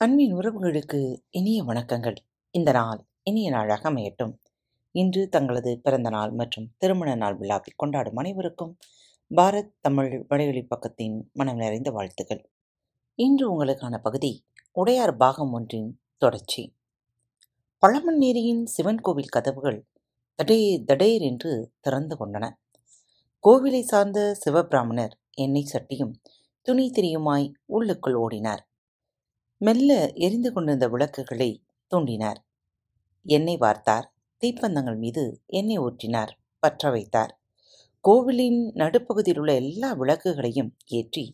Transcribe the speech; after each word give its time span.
அன்பின் 0.00 0.34
உறவுகளுக்கு 0.34 1.22
இனிய 1.30 1.64
வணக்கங்கள். 1.64 2.16
இந்த 2.50 2.72
நாள் 2.72 3.06
இனிய 3.22 3.50
நாளாக 3.50 3.90
அமையட்டும். 3.90 4.38
இன்று 4.90 5.28
தங்களது 5.28 5.80
பிறந்த 5.82 6.08
நாள் 6.08 6.30
மற்றும் 6.30 6.74
திருமண 6.76 7.14
நாள் 7.14 7.36
விழாவை 7.36 7.72
கொண்டாடும் 7.76 8.16
அனைவருக்கும் 8.16 8.76
பாரத் 9.36 9.72
தமிழ் 9.80 10.24
வடைவெளி 10.28 10.66
பக்கத்தின் 10.66 11.32
மனம் 11.32 11.56
நிறைந்த 11.56 11.90
வாழ்த்துக்கள். 11.90 12.50
இன்று 13.14 13.50
உங்களுக்கான 13.54 13.98
பகுதி 13.98 14.46
உடையார் 14.72 15.16
பாகம் 15.16 15.52
ஒன்றின் 15.52 16.00
தொடர்ச்சி. 16.16 16.76
பழமண்ணேரியின் 17.86 18.64
சிவன் 18.64 19.00
கோவில் 19.00 19.28
கதவுகள் 19.28 19.86
தடே 20.34 20.84
தடேர் 20.84 21.20
என்று 21.20 21.72
திறந்து 21.80 22.16
கொண்டன. 22.16 22.52
கோவிலை 23.48 23.80
சார்ந்த 23.80 24.36
சிவபிராமணர் 24.46 25.20
எண்ணெய் 25.30 25.70
சட்டியும் 25.72 26.12
துணி 26.62 26.90
திரியுமாய் 26.90 27.52
உள்ளுக்குள் 27.64 28.14
ஓடினார். 28.14 28.67
மெல்ல 29.60 30.12
எரிந்து 30.14 30.52
கொண்டிருந்த 30.52 30.88
விளக்குகளை 30.88 31.48
தூண்டினார். 31.90 32.38
எண்ணெய் 33.26 33.58
வார்த்தார். 33.58 34.06
தீப்பந்தங்கள் 34.40 34.98
மீது 34.98 35.42
எண்ணெய் 35.46 35.78
ஊற்றினார். 35.78 36.30
பற்ற 36.58 36.90
வைத்தார். 36.90 37.32
கோவிலின் 38.00 38.72
நடுப்பகுதியில் 38.74 39.38
உள்ள 39.38 39.54
எல்லா 39.54 39.94
விளக்குகளையும் 39.94 40.70
ஏற்றி 40.86 41.24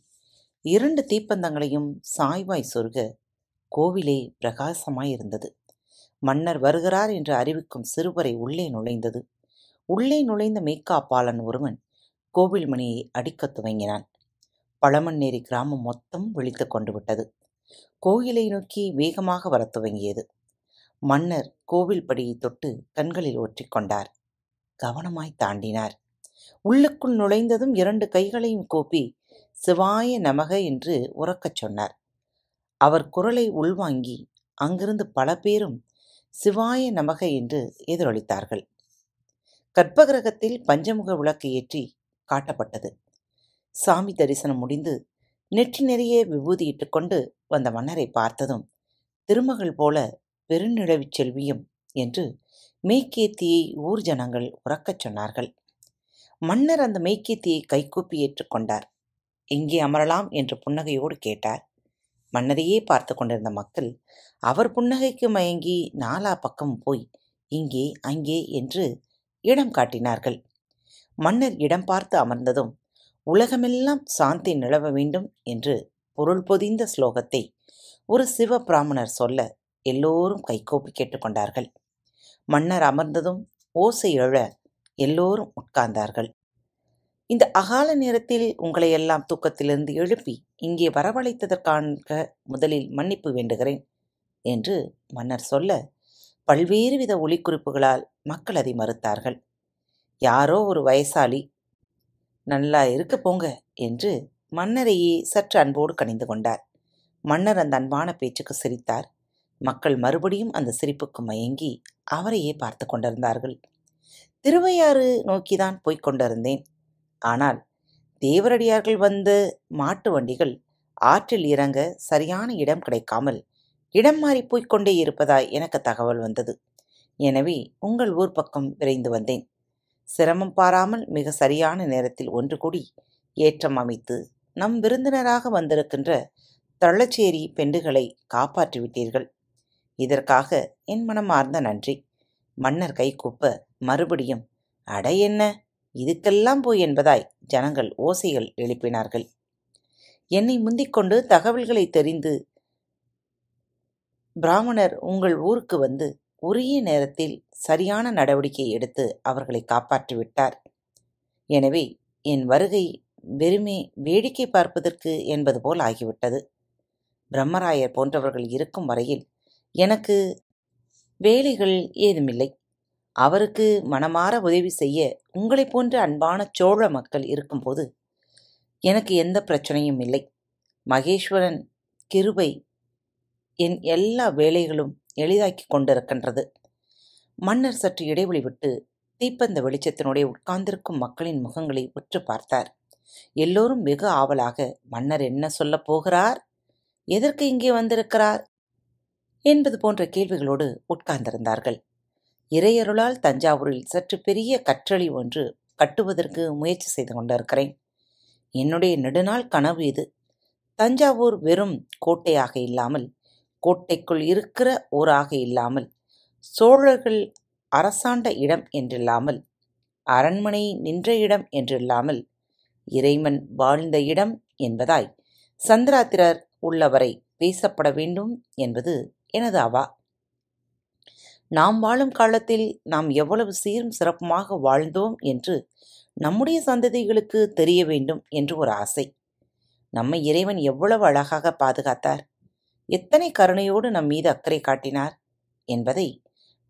இரண்டு 0.65 1.07
தீப்பந்தங்களையும் 1.09 1.89
சாய்வாய் 2.19 2.71
சொருக 2.75 2.99
கோவிலே 3.73 4.19
பிரகாசமாய் 4.41 5.11
இருந்தது 5.11 5.57
மன்னர் 6.23 6.59
வருகிறார் 6.59 7.11
என்று 7.11 7.35
அறிவிக்கும் 7.35 7.83
சிறுவரை 7.83 8.35
உள்ளே 8.35 8.71
நுழைந்தது. 8.71 9.21
உள்ளே 9.89 10.23
நுழைந்த 10.23 10.61
மேய்க்காப்பாளன் 10.61 11.43
ஒருவன் 11.43 11.83
கோவில் 12.35 12.67
மணியை 12.67 13.11
அடிக்கத் 13.13 13.59
துவங்கினான். 13.59 14.05
பழமண்ணேரி 14.83 15.41
கிராமம் 15.43 15.83
மொத்தம் 15.83 16.31
விழித்து 16.33 16.67
கொண்டு 16.67 16.93
விட்டது. 16.93 17.25
கோயிலை 17.99 18.49
நோக்கி 18.49 18.93
வேகமாக 18.93 19.49
வரத் 19.49 19.77
துவங்கியது. 19.77 20.23
மன்னர் 20.99 21.57
கோவில் 21.65 22.05
படியை 22.07 22.39
தொட்டு 22.39 22.85
கண்களில் 22.93 23.39
ஒற்றிக்கொண்டார் 23.39 24.11
கவனமாய் 24.83 25.35
தாண்டினார். 25.37 25.93
உள்ளுக்குள் 26.61 27.17
நுழைந்ததும் 27.17 27.75
இரண்டு 27.75 28.09
கைகளையும் 28.09 28.67
கூப்பி 28.67 29.17
சிவாய 29.67 30.21
நமக 30.21 30.65
என்று 30.65 31.13
உறக்கச் 31.17 31.55
சொன்னார். 31.55 32.01
அவர் 32.77 33.09
குரலை 33.09 33.51
உள்வாங்கி 33.51 34.31
அங்கிருந்து 34.55 35.11
பல 35.11 35.39
பேரும் 35.39 35.85
சிவாய 36.45 36.93
நமக 36.93 37.35
என்று 37.35 37.77
எதிரொலித்தார்கள். 37.87 38.69
கற்பகிரகத்தில் 39.81 40.65
பஞ்சமுக 40.65 41.17
விளக்கு 41.17 41.51
ஏற்றி 41.51 41.97
காட்டப்பட்டது. 42.29 42.91
சாமி 43.71 44.13
தரிசனம் 44.13 44.59
முடிந்து 44.59 45.09
நெற்றி 45.53 45.83
நிறைய 45.85 46.15
விபூதியிட்டு 46.25 46.87
கொண்டு 46.89 47.19
வந்த 47.47 47.69
மன்னரை 47.71 48.07
பார்த்ததும் 48.11 48.65
திருமகள் 49.29 49.75
போல 49.75 49.97
பெருநிழவிச் 50.51 51.17
செல்வியும் 51.19 51.61
என்று 51.97 52.25
மெய்க்கேத்தியை 52.85 53.61
ஊர் 53.81 54.01
ஜனங்கள் 54.01 54.47
உறக்கச் 54.65 55.03
சொன்னார்கள். 55.05 55.49
மன்னர் 56.43 56.81
அந்த 56.81 56.99
மெய்க்கேத்தியை 57.01 57.61
கைகூப்பி 57.67 58.17
ஏற்றுக்கொண்டார் 58.25 58.87
எங்கே 59.51 59.79
அமரலாம்? 59.81 60.29
என்று 60.31 60.57
புன்னகையோடு 60.65 61.17
கேட்டார். 61.19 61.63
மன்னரையே 62.33 62.79
பார்த்து 62.85 63.13
கொண்டிருந்த 63.15 63.51
மக்கள் 63.51 63.91
அவர் 64.43 64.71
புன்னகைக்கு 64.73 65.29
மயங்கி 65.29 65.79
நாலா 65.99 66.33
பக்கம் 66.41 66.77
போய் 66.79 67.05
இங்கே 67.53 67.87
அங்கே 68.01 68.39
என்று 68.51 68.85
இடம் 69.45 69.71
காட்டினார்கள். 69.71 70.39
மன்னர் 71.19 71.57
இடம் 71.59 71.85
பார்த்து 71.85 72.17
அமர்ந்ததும் 72.19 72.73
உலகமெல்லாம் 73.27 74.03
சாந்தி 74.15 74.53
நிலவ 74.55 74.91
வேண்டும் 74.91 75.29
என்று 75.43 75.75
பொருள் 76.19 76.43
பொதிந்த 76.43 76.83
ஸ்லோகத்தை 76.95 77.43
ஒரு 78.09 78.25
சிவ 78.27 78.59
பிராமணர் 78.61 79.13
சொல்ல 79.13 79.41
எல்லோரும் 79.87 80.43
கைகோப்பி 80.49 80.91
கேட்டுக்கொண்டார்கள். 80.91 81.69
மன்னர் 82.49 82.85
அமர்ந்ததும் 82.91 83.41
ஓசை 83.75 84.11
எழ 84.19 84.35
எல்லோரும் 84.99 85.53
உட்கார்ந்தார்கள். 85.61 86.29
இந்த 87.31 87.45
அகால 87.53 87.89
நேரத்தில் 87.95 88.47
உங்களை 88.57 88.89
எல்லாம் 88.91 89.27
தூக்கத்திலிருந்து 89.27 89.93
எழுப்பி 89.95 90.35
இங்கே 90.57 90.89
வரவழைத்ததற்காக 90.89 92.19
முதலில் 92.45 92.87
மன்னிப்பு 92.91 93.31
வேண்டுகிறேன் 93.33 93.81
என்று 94.45 94.77
மன்னர் 95.13 95.47
சொல்ல 95.53 95.71
பல்வேறு 96.49 96.97
வித 96.99 97.13
ஒளிக்குறிப்புகளால் 97.17 98.03
மக்கள் 98.23 98.59
அதை 98.63 98.73
மறுத்தார்கள். 98.75 99.37
யாரோ 100.23 100.59
ஒரு 100.65 100.81
வயசாளி 100.83 101.41
நல்லா 102.47 102.81
இருக்க 102.95 103.15
போங்க 103.19 103.47
என்று 103.87 104.11
மன்னரையே 104.53 105.15
சற்று 105.25 105.57
அன்போடு 105.61 105.93
கணிந்து 105.95 106.27
கொண்டார். 106.27 106.63
மன்னர் 107.25 107.61
அந்த 107.63 107.75
அன்பான 107.81 108.09
பேச்சுக்கு 108.13 108.55
சிரித்தார். 108.55 109.07
மக்கள் 109.61 109.97
மறுபடியும் 109.99 110.53
அந்த 110.53 110.71
சிரிப்புக்கு 110.81 111.21
மயங்கி 111.23 111.71
அவரையே 112.17 112.53
பார்த்து 112.63 112.85
கொண்டிருந்தார்கள். 112.87 113.57
திருவையாறு 114.45 115.07
நோக்கிதான் 115.31 115.77
போய்க் 115.83 116.05
கொண்டிருந்தேன். 116.07 116.63
ஆனால் 117.23 117.59
தேவரடியார்கள் 118.23 118.99
வந்த 119.07 119.31
மாட்டு 119.81 120.11
வண்டிகள் 120.11 120.55
ஆற்றில் 121.13 121.47
இறங்க 121.55 121.79
சரியான 122.11 122.49
இடம் 122.63 122.85
கிடைக்காமல் 122.87 123.41
இடம் 123.95 124.21
மாறி 124.23 124.43
போய்க் 124.47 124.71
கொண்டே 124.73 124.93
இருப்பதாய் 124.97 125.49
எனக்கு 125.57 125.79
தகவல் 125.81 126.21
வந்தது. 126.27 126.53
எனவே 127.21 127.57
உங்கள் 127.79 128.13
ஊர் 128.21 128.37
பக்கம் 128.39 128.69
விரைந்து 128.81 129.11
வந்தேன். 129.11 129.45
சிரமம் 130.09 130.55
பாராமல் 130.55 131.05
மிக 131.07 131.31
சரியான 131.33 131.87
நேரத்தில் 131.87 132.31
ஒன்று 132.31 132.57
கூடி 132.57 132.83
ஏற்றம் 133.37 133.77
அமைத்து 133.77 134.17
நம் 134.57 134.77
விருந்தினராக 134.81 135.51
வந்திருக்கின்ற 135.51 136.11
தள்ளச்சேரி 136.83 137.43
பெண்டுகளை 137.57 138.05
காப்பாற்றிவிட்டீர்கள் 138.35 139.27
இதற்காக 139.99 140.51
என் 140.85 141.05
மனமார்ந்த 141.05 141.59
நன்றி. 141.61 141.95
மன்னர் 142.59 142.97
கைகூப்ப 142.99 143.43
மறுபடியும் 143.79 144.43
அட 144.89 145.07
என்ன? 145.29 145.43
இதுக்கெல்லாம் 145.95 146.63
போய் 146.63 146.81
என்பதாய் 146.87 147.29
ஜனங்கள் 147.47 147.91
ஓசைகள் 147.99 148.49
எழுப்பினார்கள். 148.57 149.27
என்னை 150.31 150.57
முந்திக்கொண்டு 150.59 151.17
தகவல்களை 151.27 151.85
தெரிந்து 151.89 152.33
பிராமணர் 154.37 154.95
உங்கள் 155.03 155.37
ஊருக்கு 155.49 155.77
வந்து 155.79 156.07
உரிய 156.47 156.77
நேரத்தில் 156.83 157.35
சரியான 157.67 158.11
நடவடிக்கை 158.11 158.67
எடுத்து 158.77 159.05
அவர்களை 159.23 159.61
காப்பாற்றிவிட்டார் 159.73 160.57
எனவே 161.51 161.85
என் 162.25 162.45
வருகை 162.53 162.85
வெறுமே 163.41 163.79
வேடிக்கை 164.07 164.47
பார்ப்பதற்கு 164.49 165.13
என்பது 165.35 165.59
போல் 165.61 165.83
ஆகிவிட்டது. 165.89 166.39
பிரம்மராயர் 167.31 167.95
போன்றவர்கள் 167.97 168.47
இருக்கும் 168.57 168.89
வரையில் 168.91 169.23
எனக்கு 169.75 170.17
வேலைகள் 171.21 171.77
ஏதுமில்லை. 172.07 172.49
அவருக்கு 173.17 173.67
மனமாற 173.93 174.35
உதவி 174.49 174.71
செய்ய 174.81 174.99
உங்களைப் 175.33 175.73
போன்ற 175.73 175.95
அன்பான 176.07 176.41
சோழ 176.51 176.89
மக்கள் 176.97 177.25
இருக்கும்போது 177.35 177.85
எனக்கு 178.83 179.13
எந்த 179.25 179.39
பிரச்சனையும் 179.49 180.01
இல்லை. 180.05 180.21
மகேஸ்வரன் 180.87 181.61
கிருபை 182.11 182.51
என் 183.59 183.79
எல்லா 183.95 184.27
வேலைகளும் 184.41 184.93
எளிதாக்கி 185.17 185.65
கொண்டிருக்கின்றது. 185.75 186.43
மன்னர் 187.35 187.75
சற்று 187.75 188.07
இடைவெளி 188.07 188.41
விட்டு 188.41 188.89
தீப்பந்த 189.21 189.59
வெளிச்சத்தினுடைய 189.61 190.25
உட்கார்ந்திருக்கும் 190.25 190.99
மக்களின் 190.99 191.47
முகங்களை 191.47 191.91
உற்று 191.93 192.23
பார்த்தார். 192.23 192.77
எல்லோரும் 193.33 193.83
வெகு 193.83 194.07
ஆவலாக 194.07 194.81
மன்னர் 194.83 195.21
என்ன 195.21 195.49
சொல்லப் 195.49 195.85
போகிறார்? 195.85 196.49
எதற்கு 197.05 197.47
இங்கே 197.47 197.73
வந்திருக்கிறார்? 197.73 198.43
என்பது 199.45 199.79
போன்ற 199.79 200.05
கேள்விகளோடு 200.05 200.67
உட்கார்ந்திருந்தார்கள். 200.95 201.79
இறையருளால் 202.51 203.19
தஞ்சாவூரில் 203.19 203.85
சற்று 203.85 204.21
பெரிய 204.21 204.63
கற்றளி 204.63 205.09
ஒன்று 205.11 205.43
கட்டுவதற்கு 205.75 206.55
முயற்சி 206.55 206.89
செய்து 206.89 207.15
கொண்டிருக்கிறேன். 207.15 207.73
என்னுடைய 208.51 208.97
நெடுநாள் 208.97 209.49
கனவு 209.49 209.87
இது. 209.87 210.15
தஞ்சாவூர் 210.79 211.39
வெறும் 211.39 211.89
கோட்டையாக 211.99 212.59
இல்லாமல் 212.61 213.07
கோட்டைக்குள் 213.65 214.23
இருக்கிற 214.33 214.69
ஊராக 214.91 215.31
இல்லாமல் 215.47 215.89
சோழர்கள் 216.55 217.21
அரசாண்ட 217.73 218.29
இடம் 218.45 218.65
என்றில்லாமல் 218.73 219.41
அரண்மனை 220.07 220.65
நின்ற 220.81 221.09
இடம் 221.17 221.47
என்றில்லாமல் 221.53 222.21
இறைவன் 222.89 223.39
வாழ்ந்த 223.57 223.97
இடம் 224.05 224.35
என்பதாய் 224.59 225.09
சந்திராத்திரர் 225.61 226.41
உள்ளவரை 226.61 227.11
பேசப்பட 227.39 227.89
வேண்டும் 227.93 228.33
என்பது 228.57 228.95
எனது 229.31 229.59
அவா. 229.61 229.85
நாம் 231.51 231.79
வாழும் 231.81 232.13
காலத்தில் 232.13 232.67
நாம் 232.85 233.09
எவ்வளவு 233.15 233.53
சீரும் 233.55 233.97
சிறப்புமாக 233.99 234.59
வாழ்ந்தோம் 234.67 235.17
என்று 235.25 235.55
நம்முடைய 236.17 236.59
சந்ததிகளுக்கு 236.67 237.41
தெரிய 237.53 237.81
வேண்டும் 237.85 238.23
என்று 238.31 238.55
ஒரு 238.57 238.73
ஆசை. 238.75 239.05
நம்மை 239.93 240.19
இறைவன் 240.25 240.61
எவ்வளவு 240.65 241.05
அழகாக 241.05 241.53
பாதுகாத்தார். 241.63 242.23
எத்தனை 242.89 243.29
கருணையோடு 243.39 243.89
நம் 243.91 244.07
மீது 244.07 244.29
அக்கறை 244.29 244.61
காட்டினார் 244.61 245.15
என்பதை 245.69 246.09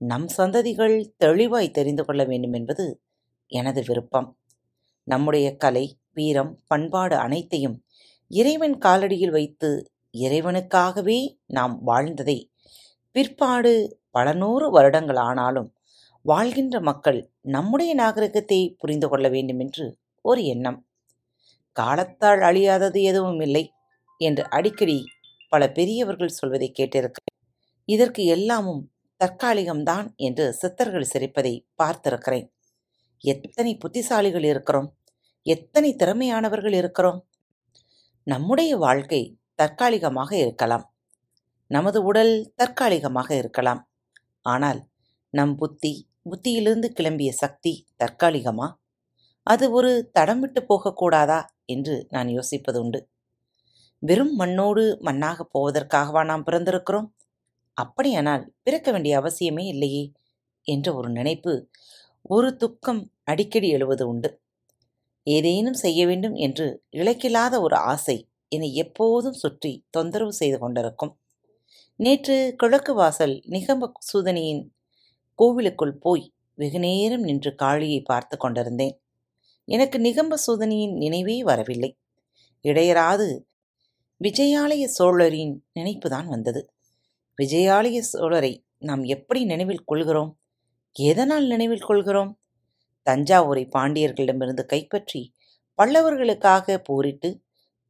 நம் 0.01 0.27
சந்ததிகள் 0.37 0.97
தெளிவாய் 1.17 1.71
தெரிந்து 1.71 2.05
கொள்ள 2.05 2.25
வேண்டும் 2.25 2.53
என்பது 2.53 2.85
எனது 3.53 3.81
விருப்பம். 3.87 4.29
நம்முடைய 5.09 5.57
கலை 5.57 5.85
வீரம் 6.13 6.53
பண்பாடு 6.67 7.17
அனைத்தையும் 7.17 7.77
இறைவன் 8.31 8.77
காலடியில் 8.79 9.31
வைத்து 9.31 9.71
இறைவனுக்காகவே 10.19 11.19
நாம் 11.47 11.75
வாழ்ந்ததை 11.83 12.39
பிற்பாடு 13.17 13.73
பல 14.11 14.27
நூறு 14.33 14.67
வருடங்கள் 14.71 15.21
ஆனாலும் 15.29 15.69
வாழ்கின்ற 16.25 16.81
மக்கள் 16.81 17.21
நம்முடைய 17.49 17.93
நாகரிகத்தை 17.95 18.61
புரிந்து 18.79 19.09
கொள்ள 19.09 19.27
வேண்டுமென்று 19.29 19.87
ஒரு 20.25 20.43
எண்ணம். 20.45 20.79
காலத்தால் 21.77 22.41
அழியாதது 22.41 23.01
எதுவும் 23.03 23.41
இல்லை 23.41 23.65
என்று 24.21 24.45
அடிக்கடி 24.51 24.99
பல 25.55 25.73
பெரியவர்கள் 25.73 26.29
சொல்வதை 26.29 26.73
கேட்டிருக்கிறேன். 26.79 27.41
இதற்கு 27.85 28.25
எல்லாமும் 28.25 28.93
தற்காலிகம்தான் 29.25 30.15
என்று 30.17 30.53
சித்தர்கள் 30.53 31.05
சிரிப்பதை 31.05 31.69
பார்த்திருக்கிறேன். 31.83 32.47
எத்தனை 33.19 33.79
புத்திசாலிகள் 33.79 34.45
இருக்கிறோம்? 34.45 34.89
எத்தனை 35.43 35.95
திறமையானவர்கள் 35.95 36.73
இருக்கிறோம்? 36.73 37.29
நம்முடைய 38.27 38.77
வாழ்க்கை 38.77 39.39
தற்காலிகமாக 39.55 40.37
இருக்கலாம். 40.37 40.95
நமது 41.71 42.03
உடல் 42.03 42.53
தற்காலிகமாக 42.57 43.37
இருக்கலாம். 43.37 43.91
ஆனால் 44.43 44.81
நம் 45.31 45.57
புத்தி 45.57 46.11
புத்தியிலிருந்து 46.31 46.91
கிளம்பிய 47.01 47.31
சக்தி 47.31 47.75
தற்காலிகமா? 48.05 48.73
அது 49.43 49.71
ஒரு 49.71 50.11
தடம் 50.13 50.41
விட்டு 50.41 50.61
போகக்கூடாதா? 50.69 51.41
என்று 51.65 52.07
நான் 52.11 52.27
யோசிப்பது 52.27 52.77
உண்டு. 52.77 53.09
வெறும் 54.03 54.33
மண்ணோடு 54.35 54.83
மண்ணாக 55.01 55.45
போவதற்காகவா 55.55 56.23
நாம் 56.25 56.47
பிறந்திருக்கிறோம்? 56.47 57.07
அப்படியானால் 57.77 58.43
பிறக்க 58.63 58.89
வேண்டிய 58.93 59.15
அவசியமே 59.21 59.65
இல்லையே 59.65 60.03
என்ற 60.67 60.87
ஒரு 60.95 61.09
நினைப்பு 61.11 61.53
ஒரு 62.31 62.49
துக்கம் 62.57 63.01
அடிக்கடி 63.25 63.69
எழுவது 63.69 64.05
உண்டு. 64.09 64.31
ஏதேனும் 65.27 65.79
செய்ய 65.85 66.01
வேண்டும் 66.07 66.37
என்று 66.47 66.67
இழைக்கில்லாத 66.91 67.61
ஒரு 67.61 67.77
ஆசை 67.93 68.17
என்னை 68.49 68.69
எப்போதும் 68.75 69.39
சுற்றி 69.43 69.73
தொந்தரவு 69.91 70.33
செய்து 70.33 70.59
கொண்டிருக்கும். 70.59 71.13
நேற்று 72.01 72.37
கிழக்கு 72.57 72.93
வாசல் 72.95 73.35
நிகம்ப 73.51 73.91
சூதனியின் 74.01 74.63
கோவிலுக்குள் 75.39 75.97
போய் 75.99 76.25
வெகுநேரம் 76.59 77.21
நின்று 77.21 77.51
காளியை 77.55 78.01
பார்த்து 78.03 78.37
கொண்டிருந்தேன். 78.37 78.95
எனக்கு 79.69 79.99
நிகம்ப 79.99 80.39
சூதனியின் 80.47 80.95
நினைவே 80.97 81.37
வரவில்லை. 81.43 81.91
இடையராது 82.65 83.29
விஜயாலய 84.25 84.85
சோழரின் 84.89 85.55
நினைப்புதான் 85.73 86.27
வந்தது. 86.27 86.61
விஜயாலய 87.39 87.99
சோழரை 88.13 88.53
நாம் 88.79 89.03
எப்படி 89.05 89.41
நினைவில் 89.45 89.85
கொள்கிறோம்? 89.85 90.33
எதனால் 90.97 91.47
நினைவில் 91.47 91.87
கொள்கிறோம்? 91.87 92.33
தஞ்சாவூரை 93.07 93.65
பாண்டியர்களிடமிருந்து 93.69 94.65
கைப்பற்றி 94.67 95.23
பல்லவர்களுக்காக 95.79 96.77
போரிட்டு 96.79 97.31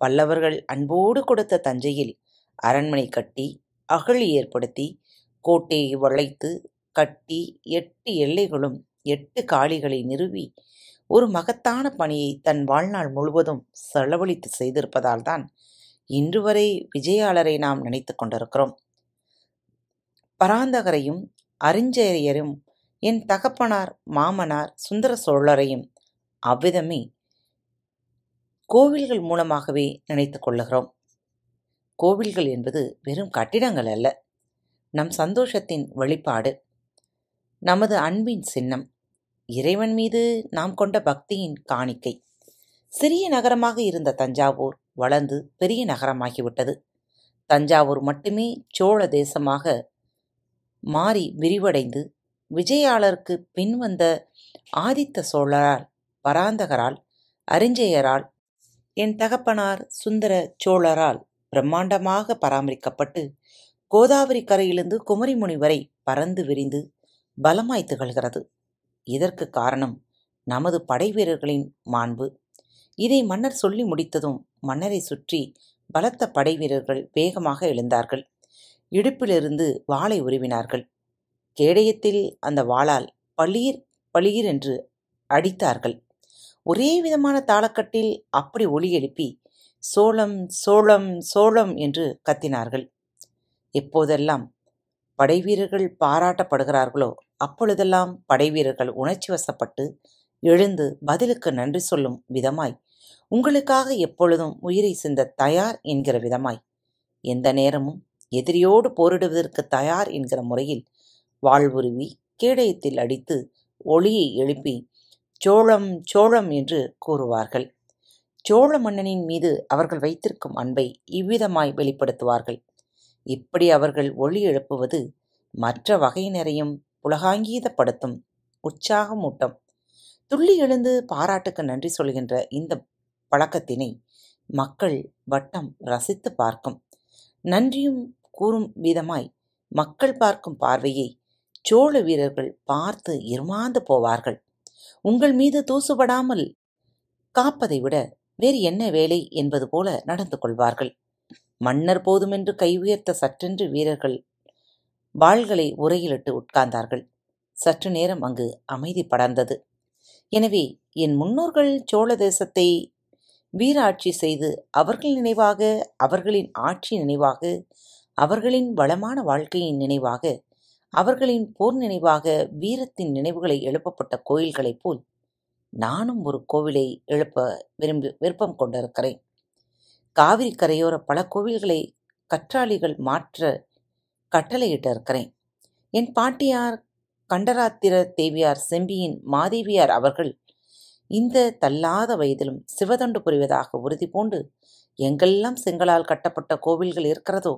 பல்லவர்கள் 0.01 0.57
அன்போடு 0.65 1.21
கொடுத்த 1.25 1.59
தஞ்சையில் 1.59 2.15
அரண்மனை 2.59 3.07
கட்டி 3.09 3.47
அகழி 3.89 4.27
ஏற்படுத்தி 4.31 4.87
கோட்டையை 5.45 5.93
வளைத்து 5.95 6.51
கட்டி 6.97 7.41
எட்டு 7.79 8.11
எல்லைகளும் 8.17 8.79
எட்டு 9.07 9.41
காளிகளை 9.45 10.01
நிறுவி 10.05 10.45
ஒரு 11.11 11.27
மகத்தான 11.29 11.91
பணியை 11.91 12.31
தன் 12.43 12.63
வாழ்நாள் 12.65 13.11
முழுவதும் 13.13 13.63
செலவழித்து 13.85 14.49
செய்திருப்பதால் 14.59 15.25
தான் 15.25 15.45
இன்று 16.06 16.43
வரை 16.43 16.89
விஜயாளரை 16.99 17.59
நாம் 17.59 17.81
நினைத்து 17.81 18.15
கொண்டிருக்கிறோம். 18.15 18.79
பராந்தகரையும் 20.45 21.33
அறிஞ்சேரியரும் 21.65 22.65
என் 22.99 23.25
தகப்பனார் 23.25 24.01
மாமனார் 24.03 24.73
சுந்தர 24.75 25.17
சோழரையும் 25.27 25.93
அவ்விதமே 26.39 27.12
கோவில்கள் 28.67 29.21
மூலமாகவே 29.21 30.03
நினைத்து 30.06 30.39
கொள்ளுகிறோம். 30.39 30.91
கோவில்கள் 31.95 32.47
என்பது 32.47 32.99
வெறும் 33.03 33.31
கட்டிடங்கள் 33.31 33.87
அல்ல. 33.87 34.25
நம் 34.91 35.11
சந்தோஷத்தின் 35.11 35.89
வெளிப்பாடு. 35.93 36.65
நமது 37.59 37.97
அன்பின் 37.97 38.43
சின்னம். 38.43 38.95
இறைவன் 39.47 39.93
மீது 39.93 40.47
நாம் 40.51 40.75
கொண்ட 40.75 40.99
பக்தியின் 40.99 41.62
காணிக்கை. 41.65 42.25
சிறிய 42.89 43.29
நகரமாக 43.29 43.83
இருந்த 43.83 44.12
தஞ்சாவூர் 44.12 44.84
வளர்ந்து 44.94 45.52
பெரிய 45.56 45.87
நகரமாகிவிட்டது. 45.87 46.75
தஞ்சாவூர் 47.46 48.00
மட்டுமே 48.00 48.64
சோழ 48.69 49.06
தேசமாக 49.06 49.82
மாறி 50.82 51.35
விரிவடைந்து 51.38 52.00
விஜயாளருக்கு 52.50 53.35
பின்வந்த 53.55 54.05
ஆதித்த 54.76 55.23
சோழரால் 55.32 55.85
பராந்தகரால் 56.29 56.96
அறிஞ்சயரால் 57.52 58.25
என் 58.96 59.14
தகப்பனார் 59.17 59.81
சுந்தர 59.88 60.55
சோழரால் 60.64 61.20
பிரம்மாண்டமாக 61.56 62.37
பராமரிக்கப்பட்டு 62.46 63.23
கோதாவரி 63.87 64.44
கரையிலிருந்து 64.44 64.96
குமரிமுனி 65.08 65.56
வரை 65.56 65.93
பறந்து 66.02 66.44
விரிந்து 66.44 66.81
பலமாய் 67.43 67.88
திகழ்கிறது. 67.91 68.41
இதற்கு 69.06 69.50
காரணம் 69.50 69.94
நமது 70.46 70.85
படை 70.85 71.12
வீரர்களின் 71.12 71.67
மாண்பு. 71.93 72.26
இதை 72.99 73.25
மன்னர் 73.25 73.61
சொல்லி 73.62 73.85
முடித்ததும் 73.85 74.38
மன்னரை 74.65 75.01
சுற்றி 75.01 75.41
பலத்த 75.91 76.23
படை 76.31 76.55
வீரர்கள் 76.57 77.03
வேகமாக 77.13 77.61
எழுந்தார்கள். 77.67 78.23
இடுப்பிலிருந்து 78.93 79.67
வாளை 79.87 80.19
உருவினார்கள். 80.23 80.85
கேடயத்தில் 81.57 82.23
அந்த 82.41 82.61
வாளால் 82.65 83.07
பளீர் 83.39 83.79
பளீர் 84.15 84.49
என்று 84.53 84.75
அடித்தார்கள். 85.31 85.97
ஒரே 86.67 86.91
விதமான 87.01 87.37
தாளக்கட்டில் 87.51 88.13
அப்படி 88.31 88.65
ஒளி 88.67 88.91
எழுப்பி 88.91 89.29
சோளம் 89.83 90.37
சோளம் 90.63 91.11
சோளம் 91.31 91.73
என்று 91.77 92.05
கத்தினார்கள். 92.29 92.85
எப்போதெல்லாம் 93.75 94.45
படைவீரர்கள் 95.19 95.87
பாராட்டப்படுகிறார்களோ 96.01 97.11
அப்பொழுதெல்லாம் 97.37 98.13
படைவீரர்கள் 98.27 98.91
உணர்ச்சி 99.01 99.29
வசப்பட்டு 99.33 99.85
எழுந்து 100.43 100.87
பதிலுக்கு 101.07 101.51
நன்றி 101.53 101.81
சொல்லும் 101.81 102.19
விதமாய் 102.33 102.75
உங்களுக்காக 103.29 103.94
எப்பொழுதும் 103.94 104.55
உயிரை 104.61 104.93
சிந்த 104.93 105.32
தயார் 105.37 105.79
என்கிற 105.82 106.19
விதமாய். 106.19 106.61
எந்த 107.25 107.53
நேரமும் 107.53 108.00
எதிரியோடு 108.32 108.88
போரிடுவதற்கு 108.91 109.62
தயார் 109.69 110.09
என்கிற 110.09 110.43
முறையில் 110.43 110.85
வாழ்வுருவி 111.43 112.09
கேடயத்தில் 112.43 112.99
அடித்து 112.99 113.37
ஒளியை 113.85 114.26
எழுப்பி 114.35 114.91
சோழம் 115.41 115.88
சோழம் 116.03 116.50
என்று 116.50 116.97
கூறுவார்கள். 117.06 117.67
சோழ 118.44 118.79
மன்னனின் 118.79 119.25
மீது 119.25 119.50
அவர்கள் 119.69 119.99
வைத்திருக்கும் 119.99 120.55
அன்பை 120.55 120.87
இவ்விதமாய் 121.10 121.72
வெளிப்படுத்துவார்கள். 121.75 122.58
இப்படி 123.27 123.70
அவர்கள் 123.70 124.15
ஒளி 124.15 124.41
எழுப்புவது 124.43 125.01
மற்ற 125.55 125.96
வகையினரையும் 125.99 126.75
புலகாங்கீதப்படுத்தும் 127.03 128.17
உற்சாகமூட்டம். 128.65 129.55
துள்ளி 130.31 130.56
எழுந்து 130.56 131.05
பாராட்டுக்கு 131.06 131.63
நன்றி 131.65 131.89
சொல்கின்ற 131.89 132.34
இந்த 132.51 132.72
பழக்கத்தினை 133.34 133.91
மக்கள் 134.50 134.98
வட்டம் 135.32 135.70
ரசித்து 135.91 136.31
பார்க்கும். 136.34 136.79
நன்றியும் 137.44 138.03
கூறும் 138.31 138.69
விதமாய் 138.86 139.29
மக்கள் 139.72 140.17
பார்க்கும் 140.17 140.58
பார்வையை 140.64 141.08
சோழ 141.64 142.00
வீரர்கள் 142.00 142.50
பார்த்து 142.64 143.12
இருமாந்து 143.32 143.81
போவார்கள். 143.91 144.36
உங்கள் 145.05 145.34
மீது 145.41 145.58
தூசுபடாமல் 145.70 146.44
காப்பதை 147.34 147.79
விட 147.81 147.96
வேறு 148.43 148.58
என்ன 148.60 148.82
வேலை 148.91 149.19
என்பது 149.41 149.67
போல 149.69 149.88
நடந்து 150.05 150.36
கொள்வார்கள். 150.38 150.91
மன்னர் 151.60 152.00
போதுமென்று 152.03 152.53
கை 152.62 152.70
உயர்த்த 152.82 153.17
சற்றென்று 153.22 153.67
வீரர்கள் 153.74 154.17
வாள்களை 155.14 155.67
உரையிலிட்டு 155.84 156.31
உட்கார்ந்தார்கள். 156.41 157.03
சற்று 157.56 157.91
நேரம் 157.91 158.22
அங்கு 158.22 158.46
அமைதி 158.74 159.03
படர்ந்தது. 159.12 159.56
எனவே 160.32 160.64
என் 161.05 161.14
முன்னோர்கள் 161.20 161.72
சோழ 161.91 162.10
தேசத்தை 162.17 162.67
வீராட்சி 163.56 164.11
செய்து 164.13 164.49
அவர்கள் 164.70 165.15
நினைவாக 165.15 165.61
அவர்களின் 165.96 166.51
ஆட்சி 166.53 166.99
நினைவாக 166.99 167.43
அவர்களின் 168.19 168.73
வளமான 168.73 169.23
வாழ்க்கையின் 169.23 169.77
நினைவாக 169.77 170.25
அவர்களின் 170.94 171.46
போர் 171.53 171.75
நினைவாக 171.75 172.27
வீரத்தின் 172.58 173.11
நினைவுகளை 173.11 173.56
எழுப்பப்பட்ட 173.63 174.15
கோயில்களைப் 174.31 174.81
போல் 174.81 175.01
நானும் 175.73 176.25
ஒரு 176.25 176.39
கோவிலை 176.53 176.87
எழுப்ப 177.05 177.39
விரும்பி 177.77 178.08
விருப்பம் 178.19 178.56
கொண்டிருக்கிறேன். 178.56 179.19
காவிரி 180.17 180.53
கரையோர 180.55 180.94
பல 181.06 181.19
கோவில்களை 181.34 181.81
கற்றாழிகள் 182.31 182.96
மாற்ற 182.99 183.67
கட்டளையிட்டிருக்கிறேன் 184.32 185.31
என் 185.94 186.13
பாட்டியார் 186.13 186.77
கண்டராத்திர 187.31 187.94
தேவியார் 188.15 188.61
செம்பியின் 188.70 189.17
மாதேவியார் 189.32 189.91
அவர்கள் 189.91 190.32
இந்த 191.15 191.39
தள்ளாத 191.59 192.11
வயதிலும் 192.17 192.61
சிவதொண்டு 192.75 193.19
புரிவதாக 193.27 193.79
உறுதி 193.79 194.06
பூண்டு 194.06 194.39
எங்கெல்லாம் 194.99 195.59
செங்கலால் 195.65 196.11
கட்டப்பட்ட 196.11 196.53
கோவில்கள் 196.67 197.09
இருக்கிறதோ 197.13 197.55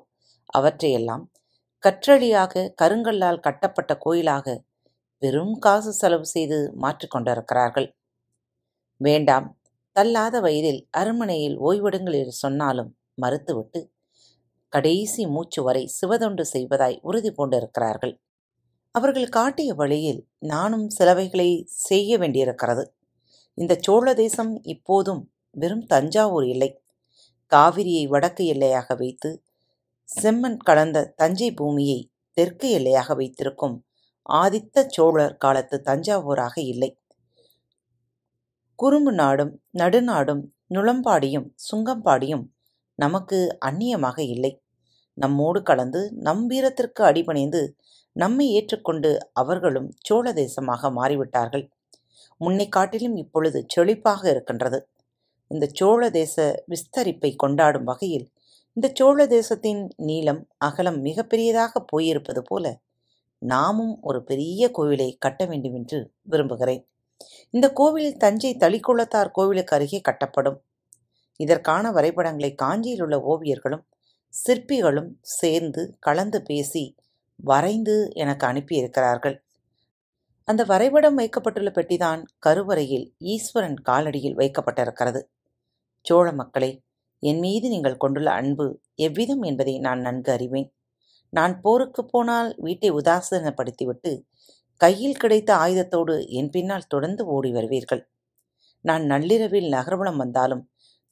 அவற்றையெல்லாம் 0.48 1.24
கற்றளியாக 1.82 2.64
கருங்கல்லால் 2.82 3.44
கட்டப்பட்ட 3.46 3.92
கோயிலாக 3.98 4.56
பெரும் 5.22 5.54
காசு 5.58 5.92
செலவு 5.92 6.26
செய்து 6.26 6.58
மாற்றிக்கொண்டிருக்கிறார்கள் 6.84 7.88
வேண்டாம் 9.00 9.46
தள்ளாத 9.96 10.36
வயதில் 10.40 10.80
அரண்மனையில் 10.90 11.56
ஓய்வெடுங்கள் 11.68 12.18
என்று 12.20 12.34
சொன்னாலும் 12.44 12.90
மறுத்துவிட்டு 13.22 13.80
கடைசி 14.72 15.22
மூச்சு 15.26 15.60
வரை 15.62 15.82
சிவதொண்டு 15.98 16.44
செய்வதாய் 16.54 16.96
உறுதி 17.02 17.30
பூண்டிருக்கிறார்கள். 17.30 18.14
அவர்கள் 18.94 19.28
காட்டிய 19.28 19.70
வழியில் 19.74 20.20
நானும் 20.52 20.86
சிலவைகளை 20.90 21.48
செய்ய 21.86 22.18
வேண்டியிருக்கிறது. 22.18 22.84
இந்த 23.58 23.72
சோழ 23.86 24.06
தேசம் 24.14 24.52
இப்போதும் 24.74 25.22
வெறும் 25.56 25.84
தஞ்சாவூர் 25.92 26.46
இல்லை 26.54 26.70
காவிரியை 27.52 28.04
வடக்கு 28.12 28.44
எல்லையாக 28.54 28.88
வைத்து 28.94 29.30
செம்மண் 30.08 30.58
கலந்த 30.68 30.98
தஞ்சை 31.20 31.48
பூமியை 31.60 32.00
தெற்கு 32.36 32.68
எல்லையாக 32.78 33.14
வைத்திருக்கும் 33.20 33.76
ஆதித்த 34.40 34.84
சோழர் 34.96 35.34
காலத்து 35.44 35.76
தஞ்சாவூராக 35.88 36.56
இல்லை. 36.72 36.90
குறும்பு 38.78 39.12
நாடும் 39.12 39.52
நடுநாடும் 39.78 40.42
நுளம்பாடியும் 40.74 41.46
சுங்கம்பாடியும் 41.68 42.44
நமக்கு 42.98 43.38
அந்நியமாக 43.68 44.18
இல்லை. 44.34 44.52
நம்மோடு 45.18 45.60
கலந்து 45.62 46.00
நம் 46.26 46.44
வீரத்திற்கு 46.46 47.02
அடிபணிந்து 47.10 47.62
நம்மை 48.16 48.46
ஏற்றுக்கொண்டு 48.58 49.10
அவர்களும் 49.32 49.88
சோழ 50.08 50.26
தேசமாக 50.32 50.90
மாறிவிட்டார்கள். 50.98 51.66
முன்னை 52.40 52.68
காட்டிலும் 52.68 53.16
இப்பொழுது 53.16 53.66
செழிப்பாக 53.76 54.28
இருக்கின்றது. 54.30 54.88
இந்த 55.48 55.68
சோழ 55.72 56.10
தேச 56.10 56.64
விஸ்தரிப்பை 56.68 57.36
கொண்டாடும் 57.36 57.84
வகையில் 57.84 58.26
இந்த 58.72 58.90
சோழ 58.94 59.26
தேசத்தின் 59.26 59.88
நீளம் 59.96 60.48
அகலம் 60.58 61.04
மிகப்பெரியதாக 61.04 61.72
போயிருப்பது 61.92 62.42
போல 62.42 62.80
நாமும் 63.38 63.98
ஒரு 64.02 64.24
பெரிய 64.24 64.70
கோவிலை 64.78 65.16
கட்ட 65.18 65.44
வேண்டும் 65.44 65.74
என்று 65.74 66.12
விரும்புகிறேன். 66.22 66.82
இந்த 67.50 67.72
கோவில் 67.72 68.16
தஞ்சை 68.16 68.56
தளிக்குளத்தார் 68.56 69.30
கோவிலுக்கு 69.30 69.76
அருகே 69.76 70.00
கட்டப்படும். 70.00 70.58
இதற்கான 71.36 71.92
வரைபடங்களை 71.92 72.54
காஞ்சியில் 72.54 73.02
உள்ள 73.02 73.16
ஓவியர்களும் 73.32 73.84
சிற்பிகளும் 74.34 75.10
சேர்ந்து 75.20 75.96
கலந்து 76.00 76.42
பேசி 76.42 76.84
வரைந்து 77.36 77.96
எனக்கு 78.14 78.46
அனுப்பியிருக்கிறார்கள். 78.46 79.36
அந்த 80.48 80.64
வரைபடம் 80.64 81.14
வைக்கப்பட்டுள்ள 81.14 81.70
பெட்டிதான் 81.70 82.20
கருவறையில் 82.38 83.06
ஈஸ்வரன் 83.20 83.78
காலடியில் 83.88 84.36
வைக்கப்பட்டிருக்கிறது. 84.40 85.20
சோழ 86.00 86.32
மக்களே 86.32 86.70
என் 87.22 87.38
மீது 87.38 87.68
நீங்கள் 87.68 87.96
கொண்டுள்ள 87.96 88.30
அன்பு 88.30 88.66
எவ்விதம் 88.94 89.42
என்பதை 89.42 89.78
நான் 89.78 90.00
நன்கு 90.00 90.32
அறிவேன். 90.32 90.68
நான் 91.32 91.60
போருக்கு 91.60 92.02
போனால் 92.04 92.54
வீட்டை 92.56 92.90
உதாசீனப்படுத்திவிட்டு 92.90 94.12
கையில் 94.76 95.16
கிடைத்த 95.16 95.50
ஆயுதத்தோடு 95.56 96.28
என் 96.28 96.50
பின்னால் 96.50 96.88
தொடர்ந்து 96.88 97.26
ஓடி 97.26 97.50
வருவீர்கள். 97.52 98.02
நான் 98.80 99.04
நள்ளிரவில் 99.06 99.68
நகர்வலம் 99.68 100.16
வந்தாலும் 100.16 100.68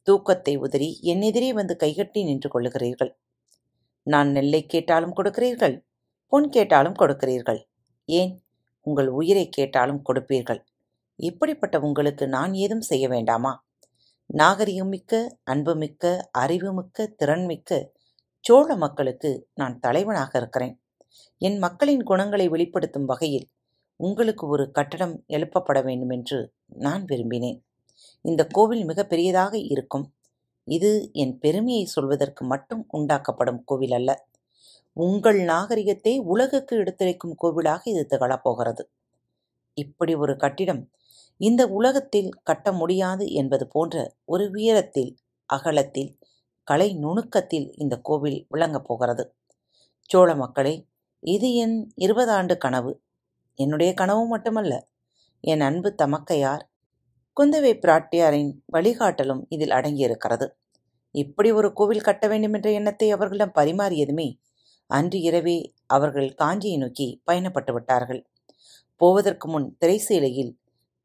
தூக்கத்தை 0.06 0.56
உதறி 0.56 0.88
என் 1.00 1.22
எதிரே 1.22 1.52
வந்து 1.52 1.76
கைகட்டி 1.76 2.22
நின்று 2.24 2.48
கொள்ளுகிறீர்கள். 2.54 3.12
நான் 4.06 4.30
நெல்லை 4.30 4.66
கேட்டாலும் 4.66 5.16
கொடுக்கிறீர்கள் 5.16 5.76
பொன் 6.28 6.48
கேட்டாலும் 6.48 6.98
கொடுக்கிறீர்கள். 7.02 7.60
ஏன்? 8.08 8.32
உங்கள் 8.84 9.08
உயிரை 9.08 9.48
கேட்டாலும் 9.48 10.02
கொடுப்பீர்கள். 10.08 10.60
இப்படிப்பட்ட 11.16 11.80
உங்களுக்கு 11.80 12.28
நான் 12.28 12.54
ஏதும் 12.54 12.80
செய்ய 12.80 13.08
வேண்டாமா? 13.08 13.52
நாகரிகமிக்க 14.36 15.12
அன்புமிக்க 15.44 16.04
அறிவுமிக்க 16.38 17.14
திறன்மிக்க 17.18 17.80
சோழ 18.40 18.76
மக்களுக்கு 18.76 19.30
நான் 19.54 19.78
தலைவனாக 19.78 20.38
இருக்கிறேன். 20.38 20.74
என் 21.38 21.58
மக்களின் 21.58 22.02
குணங்களை 22.02 22.48
வெளிப்படுத்தும் 22.48 23.04
வகையில் 23.04 23.46
உங்களுக்கு 24.00 24.46
ஒரு 24.46 24.70
கட்டடம் 24.70 25.24
எழுப்பப்பட 25.28 25.84
வேண்டும் 25.84 26.10
என்று 26.10 26.38
நான் 26.66 27.04
விரும்பினேன். 27.04 27.58
இந்த 28.22 28.42
கோவில் 28.46 28.84
மிக 28.84 29.04
பெரியதாக 29.04 29.58
இருக்கும். 29.58 30.06
இது 30.68 30.90
என் 31.12 31.38
பெருமையை 31.38 31.84
சொல்வதற்கு 31.84 32.44
மட்டும் 32.44 32.86
உண்டாக்கப்படும் 32.88 33.62
கோவில் 33.64 33.92
அல்ல. 33.92 34.10
உங்கள் 34.96 35.38
நாகரிகத்தை 35.42 36.12
உலகுக்கு 36.24 36.74
எடுத்துரைக்கும் 36.76 37.36
கோவிலாக 37.42 37.82
இது 37.84 38.02
திகழப்போகிறது. 38.10 38.82
இப்படி 39.78 40.14
ஒரு 40.14 40.34
கட்டிடம் 40.36 40.82
இந்த 41.40 41.62
உலகத்தில் 41.68 42.30
கட்ட 42.42 42.72
முடியாது 42.72 43.24
என்பது 43.32 43.64
போன்ற 43.68 44.14
ஒரு 44.24 44.44
உயரத்தில் 44.50 45.12
அகலத்தில் 45.50 46.12
கலை 46.68 46.88
நுணுக்கத்தில் 46.94 47.66
இந்த 47.74 47.94
கோவில் 47.98 48.38
விளங்கப் 48.48 48.84
போகிறது. 48.84 49.24
சோழ 50.10 50.34
மக்களே 50.34 50.74
இது 51.22 51.48
என் 51.54 51.76
இருபதாண்டு 51.96 52.56
கனவு. 52.56 52.92
என்னுடைய 53.58 53.94
கனவு 53.94 54.26
மட்டுமல்ல 54.26 54.74
என் 55.44 55.60
அன்பு 55.60 55.90
தமக்கையார் 56.02 56.64
குந்தவை 57.36 57.72
பிராட்டியாரின் 57.78 58.52
வழிகாட்டலும் 58.72 59.42
இதில் 59.48 59.70
அடங்கியிருக்கிறது. 59.70 60.46
இப்படி 61.14 61.50
ஒரு 61.52 61.72
கோவில் 61.72 62.00
கட்ட 62.00 62.24
வேண்டும் 62.28 62.52
என்ற 62.52 62.70
எண்ணத்தை 62.70 63.08
அவர்களிடம் 63.10 63.56
பரிமாறியதுமே 63.56 64.28
அன்று 64.90 65.18
இரவே 65.20 65.56
அவர்கள் 65.86 66.28
காஞ்சியை 66.34 66.78
நோக்கி 66.78 67.08
பயணப்பட்டு 67.26 67.72
விட்டார்கள். 67.72 68.20
போவதற்கு 69.00 69.48
முன் 69.48 69.68
திரைசீலையில் 69.80 70.52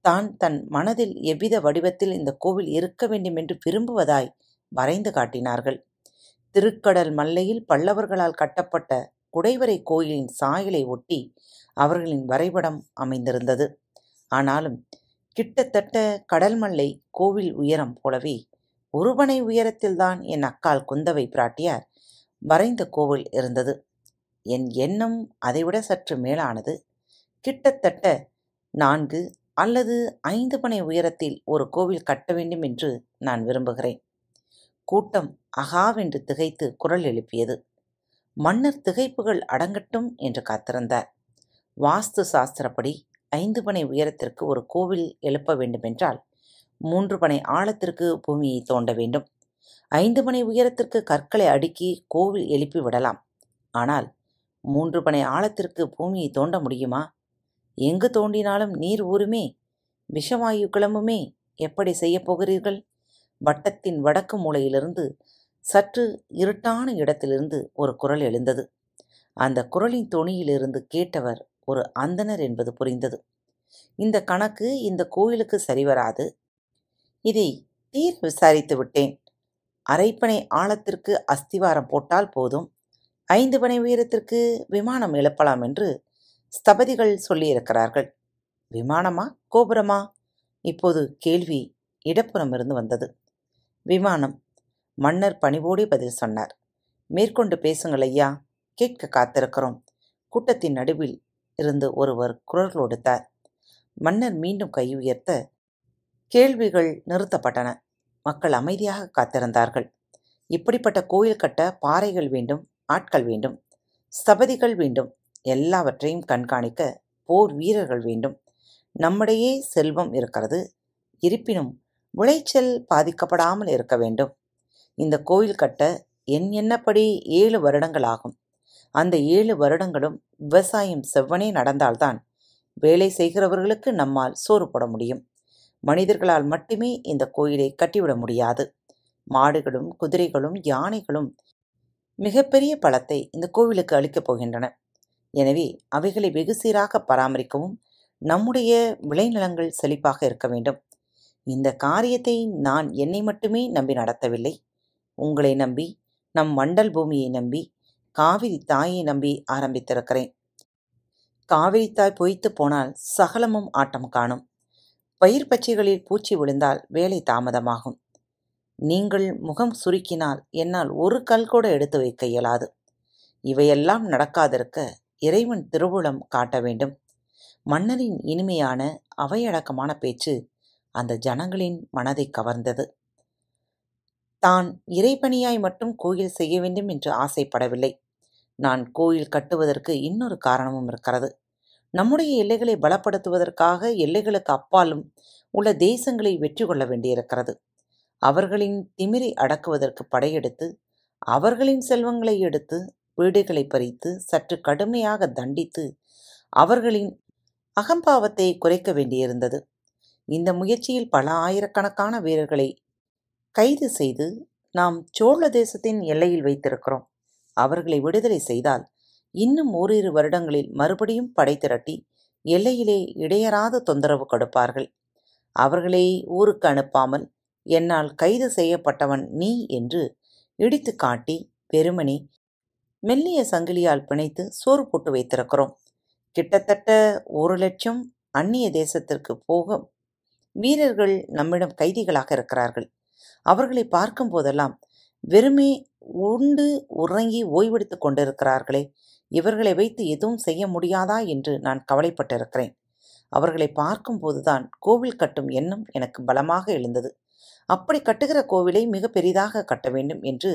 தான் 0.06 0.28
தன் 0.38 0.60
மனதில் 0.68 1.14
எவ்வித 1.22 1.56
வடிவத்தில் 1.60 2.14
இந்த 2.14 2.32
கோவில் 2.38 2.68
இருக்க 2.68 3.04
வேண்டும் 3.08 3.36
என்று 3.36 3.56
விரும்புவதாய் 3.66 4.30
வரைந்து 4.72 5.12
காட்டினார்கள். 5.12 5.80
திருக்கடல் 6.56 7.12
மல்லையில் 7.14 7.66
பல்லவர்களால் 7.68 8.40
கட்டப்பட்ட 8.42 8.92
குடைவரை 9.38 9.78
கோயிலின் 9.84 10.30
சாயலை 10.30 10.84
ஒட்டி 10.86 11.20
அவர்களின் 11.78 12.26
வரைபடம் 12.26 12.80
அமைந்திருந்தது. 12.94 13.66
ஆனாலும் 14.32 14.78
கிட்டத்தட்ட 15.38 15.98
கடல் 16.26 16.58
மல்லை 16.58 16.90
கோவில் 17.10 17.52
உயரம் 17.54 17.96
போலவே 18.02 18.38
ஒருபனை 18.94 19.38
உயரத்தில்தான் 19.42 20.20
என் 20.26 20.42
அக்கால் 20.42 20.88
குந்தவை 20.88 21.26
பிராட்டியார் 21.30 21.86
வரைந்த 22.42 22.90
கோவில் 22.90 23.28
இருந்தது. 23.32 23.88
என் 24.46 24.70
எண்ணம் 24.70 25.36
அதைவிட 25.40 25.82
சற்று 25.82 26.18
மேலானது. 26.18 26.88
கிட்டத்தட்ட 27.46 28.30
நான்கு 28.74 29.34
அல்லது 29.54 30.20
ஐந்து 30.22 30.60
பனை 30.60 30.82
உயரத்தில் 30.82 31.42
ஒரு 31.46 31.70
கோவில் 31.70 32.04
கட்ட 32.04 32.34
வேண்டும் 32.34 32.62
என்று 32.62 33.06
நான் 33.18 33.46
விரும்புகிறேன். 33.46 34.04
கூட்டம் 34.84 35.40
அகாவென்று 35.50 36.24
திகைத்து 36.24 36.76
குரல் 36.76 37.04
எழுப்பியது. 37.04 37.66
மன்னர் 38.34 38.82
திகைப்புகள் 38.90 39.42
அடங்கட்டும் 39.52 40.16
என்று 40.16 40.42
காத்திருந்தார். 40.50 41.08
வாஸ்து 41.78 42.24
சாஸ்திரப்படி 42.34 42.94
ஐந்து 43.30 43.64
பனை 43.64 43.84
உயரத்திற்கு 43.84 44.46
ஒரு 44.46 44.66
கோவில் 44.66 45.18
எழுப்ப 45.20 45.56
வேண்டுமென்றால் 45.56 46.24
மூன்று 46.78 47.20
பனை 47.20 47.42
ஆழத்திற்கு 47.42 48.20
பூமியை 48.20 48.62
தோண்ட 48.62 48.94
வேண்டும். 48.94 49.28
ஐந்து 49.92 50.24
பனை 50.24 50.44
உயரத்திற்கு 50.44 51.04
கற்களை 51.04 51.48
அடுக்கி 51.48 52.06
கோவில் 52.08 52.48
எழுப்பி 52.48 52.80
விடலாம். 52.80 53.28
ஆனால் 53.72 54.14
மூன்று 54.62 55.04
பனை 55.04 55.22
ஆழத்திற்கு 55.22 55.90
பூமியை 55.90 56.30
தோண்ட 56.30 56.60
முடியுமா? 56.60 57.18
எங்கு 57.76 58.08
தோண்டினாலும் 58.08 58.70
நீர் 58.70 59.04
ஊருமே 59.04 59.58
விஷவாயு 60.14 60.70
கிளம்புமே? 60.78 61.34
எப்படி 61.56 61.94
செய்யப் 61.94 62.26
போகிறீர்கள்? 62.26 62.86
வட்டத்தின் 63.38 64.00
வடக்கு 64.00 64.38
மூலையிலிருந்து 64.38 65.18
சற்று 65.60 66.24
இருட்டான 66.30 66.94
இடத்திலிருந்து 66.94 67.72
ஒரு 67.74 67.96
குரல் 67.96 68.20
எழுந்தது. 68.20 68.72
அந்த 69.34 69.68
குரலின் 69.68 70.08
தொனியிலிருந்து 70.16 70.80
கேட்டவர் 70.96 71.42
ஒரு 71.66 71.92
அந்தனர் 72.00 72.40
என்பது 72.40 72.74
புரிந்தது. 72.74 73.26
இந்த 73.96 74.24
கணக்கு 74.24 74.80
இந்த 74.82 75.08
கோயிலுக்கு 75.08 75.62
சரிவராது. 75.68 76.26
இதை 77.22 77.68
தீர் 77.96 78.20
விசாரித்து 78.20 78.78
விட்டேன். 78.78 79.22
அரைப்பனை 79.92 80.46
ஆழத்திற்கு 80.48 81.26
அஸ்திவாரம் 81.26 81.88
போட்டால் 81.88 82.30
போதும். 82.30 82.74
ஐந்து 83.26 83.60
பனை 83.60 83.80
உயரத்திற்கு 83.80 84.66
விமானம் 84.68 85.14
எழுப்பலாம் 85.14 85.62
என்று 85.62 86.04
ஸ்தபதிகள் 86.50 87.20
சொல்லியிருக்கிறார்கள். 87.30 88.12
விமானமா? 88.74 89.36
கோபுரமா? 89.54 90.12
இப்போது 90.62 91.16
கேள்வி 91.20 91.78
இடப்புறம் 92.02 92.54
இருந்து 92.54 92.74
வந்தது. 92.74 93.18
விமானம். 93.82 94.44
மன்னர் 94.94 95.38
பணிவோடு 95.38 95.88
பதில் 95.88 96.10
சொன்னார். 96.10 96.60
மேற்கொண்டு 97.06 97.60
பேசுங்கள் 97.60 98.02
ஐயா. 98.02 98.44
கேட்க 98.74 99.10
காத்திருக்கிறோம். 99.10 99.84
கூட்டத்தின் 100.30 100.72
நடுவில் 100.72 101.24
இருந்து 101.56 101.94
ஒருவர் 101.94 102.42
குரல் 102.44 102.72
கொடுத்தார். 102.72 103.34
மன்னர் 103.94 104.34
மீண்டும் 104.34 104.70
கை 104.70 104.96
உயர்த்த 104.96 105.52
கேள்விகள் 106.28 107.04
நிறுத்தப்பட்டன. 107.06 107.76
மக்கள் 108.26 108.54
அமைதியாக 108.54 109.10
காத்திருந்தார்கள். 109.18 109.88
இப்படிப்பட்ட 110.50 111.06
கோயில் 111.06 111.42
கட்ட 111.44 111.62
பாறைகள் 111.80 112.30
வேண்டும் 112.30 112.64
ஆட்கள் 112.86 113.26
வேண்டும் 113.26 113.56
ஸ்தபதிகள் 114.14 114.76
வேண்டும் 114.76 115.10
எல்லாவற்றையும் 115.46 116.26
கண்காணிக்க 116.26 116.82
போர் 117.30 117.54
வீரர்கள் 117.54 118.02
வேண்டும். 118.02 118.36
நம்மிடையே 118.96 119.52
செல்வம் 119.62 120.14
இருக்கிறது. 120.14 120.60
இருப்பினும் 121.24 121.72
விளைச்சல் 122.14 122.72
பாதிக்கப்படாமல் 122.94 123.72
இருக்க 123.76 123.96
வேண்டும். 123.98 124.32
இந்த 124.98 125.16
கோயில் 125.22 125.62
கட்ட 125.64 125.84
என் 126.26 126.50
என்னப்படி 126.52 127.06
ஏழு 127.42 127.60
வருடங்கள் 127.62 128.04
ஆகும். 128.04 128.36
அந்த 128.96 129.16
ஏழு 129.38 129.54
வருடங்களும் 129.58 130.18
விவசாயம் 130.38 131.06
செவ்வனே 131.14 131.50
நடந்தால்தான் 131.52 132.20
வேலை 132.74 133.10
செய்கிறவர்களுக்கு 133.18 133.92
நம்மால் 133.94 134.40
சோறு 134.46 134.68
போட 134.72 134.86
முடியும். 134.88 135.22
மனிதர்களால் 135.84 136.46
மட்டுமே 136.46 136.92
இந்த 137.02 137.24
கோயிலை 137.28 137.76
கட்டிவிட 137.76 138.14
முடியாது. 138.16 138.64
மாடுகளும் 139.28 139.90
குதிரைகளும் 139.98 140.58
யானைகளும் 140.64 141.30
மிகப்பெரிய 142.20 142.74
பலத்தை 142.82 143.20
இந்த 143.32 143.46
கோவிலுக்கு 143.50 143.94
அளிக்கப் 143.96 144.28
போகின்றன. 144.28 144.66
எனவே 145.34 145.68
அவைகளை 145.88 146.30
வெகு 146.32 146.56
சீராக 146.56 147.02
பராமரிக்கவும் 147.10 147.76
நம்முடைய 148.22 148.72
விளைநிலங்கள் 149.10 149.78
செழிப்பாக 149.82 150.20
இருக்க 150.26 150.48
வேண்டும். 150.48 150.80
இந்த 151.48 151.68
காரியத்தை 151.76 152.36
நான் 152.48 152.88
என்னை 152.94 153.22
மட்டுமே 153.22 153.62
நம்பி 153.68 153.94
நடத்தவில்லை. 153.94 154.54
உங்களை 155.18 155.54
நம்பி 155.56 155.88
நம் 156.36 156.52
மண்டல் 156.58 156.92
பூமியை 156.92 157.30
நம்பி 157.30 157.62
காவிரி 158.16 158.58
தாயை 158.66 159.04
நம்பி 159.04 159.32
ஆரம்பித்திருக்கிறேன். 159.52 160.30
காவிரி 161.50 161.88
தாய் 161.92 162.18
பொய்த்து 162.18 162.50
போனால் 162.52 162.92
சகலமும் 163.18 163.70
ஆட்டம் 163.72 164.10
காணும். 164.10 164.44
பயிர் 165.22 165.48
பச்சைகளில் 165.48 166.06
பூச்சி 166.08 166.34
விழுந்தால் 166.36 166.80
வேலை 166.88 167.24
தாமதமாகும். 167.30 167.98
நீங்கள் 168.80 169.26
முகம் 169.40 169.74
சுருக்கினால் 169.82 170.40
என்னால் 170.52 170.92
ஒரு 170.96 171.18
கல் 171.24 171.48
கூட 171.48 171.66
எடுத்து 171.70 171.98
வைக்க 171.98 172.26
இயலாது. 172.26 172.68
இவையெல்லாம் 173.44 174.06
நடக்காதிருக்க 174.08 174.78
இறைவன் 175.20 175.64
திருவுளம் 175.70 176.22
காட்ட 176.28 176.56
வேண்டும். 176.62 176.94
மன்னரின் 177.66 178.20
இனிமையான 178.24 178.82
அவையடக்கமான 179.16 179.92
பேச்சு 179.98 180.34
அந்த 180.96 181.14
ஜனங்களின் 181.18 181.80
மனதை 181.92 182.26
கவர்ந்தது. 182.38 182.86
தான் 184.44 184.68
இறைப்பணியாய் 184.92 185.60
மட்டும் 185.60 185.94
கோயில் 185.96 186.36
செய்ய 186.40 186.56
வேண்டும் 186.62 186.88
என்று 186.88 187.12
ஆசைப்படவில்லை. 187.26 187.92
நான் 188.60 188.84
கோயில் 188.92 189.30
கட்டுவதற்கு 189.30 189.94
இன்னொரு 190.02 190.38
காரணமும் 190.38 190.88
இருக்கிறது. 190.88 191.30
நம்முடைய 191.94 192.32
எல்லைகளை 192.44 192.76
பலப்படுத்துவதற்காக 192.76 193.92
எல்லைகளுக்கு 194.06 194.54
அப்பாலும் 194.58 195.04
உள்ள 195.54 195.70
தேசங்களை 195.88 196.34
வெற்றி 196.38 196.66
கொள்ள 196.66 196.84
வேண்டியிருக்கிறது. 196.86 197.54
அவர்களின் 198.22 198.78
திமிரை 198.98 199.30
அடக்குவதற்கு 199.34 200.04
படையெடுத்து 200.06 200.68
அவர்களின் 201.28 201.82
செல்வங்களை 201.82 202.36
எடுத்து 202.40 202.78
வீடுகளை 203.14 203.64
பறித்து 203.68 204.10
சற்று 204.20 204.56
கடுமையாக 204.62 205.28
தண்டித்து 205.30 205.84
அவர்களின் 206.54 207.10
அகம்பாவத்தை 207.78 208.48
குறைக்க 208.58 208.90
வேண்டியிருந்தது. 208.94 209.60
இந்த 210.30 210.50
முயற்சியில் 210.54 211.10
பல 211.10 211.28
ஆயிரக்கணக்கான 211.48 212.14
வீரர்களை 212.20 212.70
கைது 213.56 213.88
செய்து 213.90 214.28
நாம் 214.76 214.98
சோழ 215.12 215.42
தேசத்தின் 215.50 216.00
எல்லையில் 216.14 216.46
வைத்திருக்கிறோம். 216.48 217.06
அவர்களை 217.58 218.00
விடுதலை 218.00 218.40
செய்தால் 218.40 218.84
இன்னும் 219.36 219.72
ஓரிரு 219.74 220.10
வருடங்களில் 220.12 220.70
மறுபடியும் 220.72 221.32
படை 221.34 221.56
திரட்டி 221.58 221.96
எல்லையிலே 222.46 223.00
இடையறாத 223.24 223.82
தொந்தரவு 223.82 224.26
கொடுப்பார்கள். 224.26 224.88
அவர்களை 225.56 226.06
ஊருக்கு 226.40 226.68
அனுப்பாமல் 226.70 227.26
என்னால் 227.66 228.10
கைது 228.16 228.48
செய்யப்பட்டவன் 228.58 229.24
நீ 229.42 229.52
என்று 229.70 230.02
இடித்து 230.60 230.92
காட்டி 230.96 231.38
பெருமனி 231.74 232.18
மெல்லிய 233.04 233.40
சங்கிலியால் 233.52 234.08
பிணைத்து 234.10 234.44
சோறு 234.52 234.84
போட்டு 234.88 235.10
வைத்திருக்கிறோம். 235.12 235.74
கிட்டத்தட்ட 236.36 236.90
ஒரு 237.42 237.56
லட்சம் 237.58 238.02
அந்நிய 238.32 238.68
தேசத்திற்கு 238.72 239.34
போக 239.46 239.78
வீரர்கள் 240.56 241.16
நம்மிடம் 241.30 241.78
கைதிகளாக 241.82 242.30
இருக்கிறார்கள். 242.38 242.88
அவர்களை 243.46 243.84
பார்க்கும் 243.88 244.32
போதெல்லாம் 244.34 244.76
வெறுமே 245.24 245.72
உண்டு 246.28 246.68
உறங்கி 247.04 247.42
ஓய்வெடுத்துக் 247.58 248.04
கொண்டிருக்கிறார்களே 248.06 248.84
இவர்களை 249.32 249.74
வைத்து 249.74 250.04
எதுவும் 250.08 250.38
செய்ய 250.38 250.68
முடியாதா 250.68 251.18
என்று 251.28 251.54
நான் 251.60 251.82
கவலைப்பட்டிருக்கிறேன். 251.92 252.74
அவர்களை 253.32 253.68
பார்க்கும்போதுதான் 253.76 254.64
கோவில் 254.80 255.16
கட்டும் 255.16 255.50
எண்ணம் 255.50 255.84
எனக்கு 255.92 256.20
பலமாக 256.24 256.66
எழுந்தது. 256.74 257.10
அப்படி 257.70 258.00
கட்டுகிற 258.02 258.40
கோவிலை 258.46 258.84
மிக 258.88 259.08
பெரிதாக 259.08 259.64
கட்ட 259.64 259.88
வேண்டும் 259.90 260.22
என்று 260.22 260.52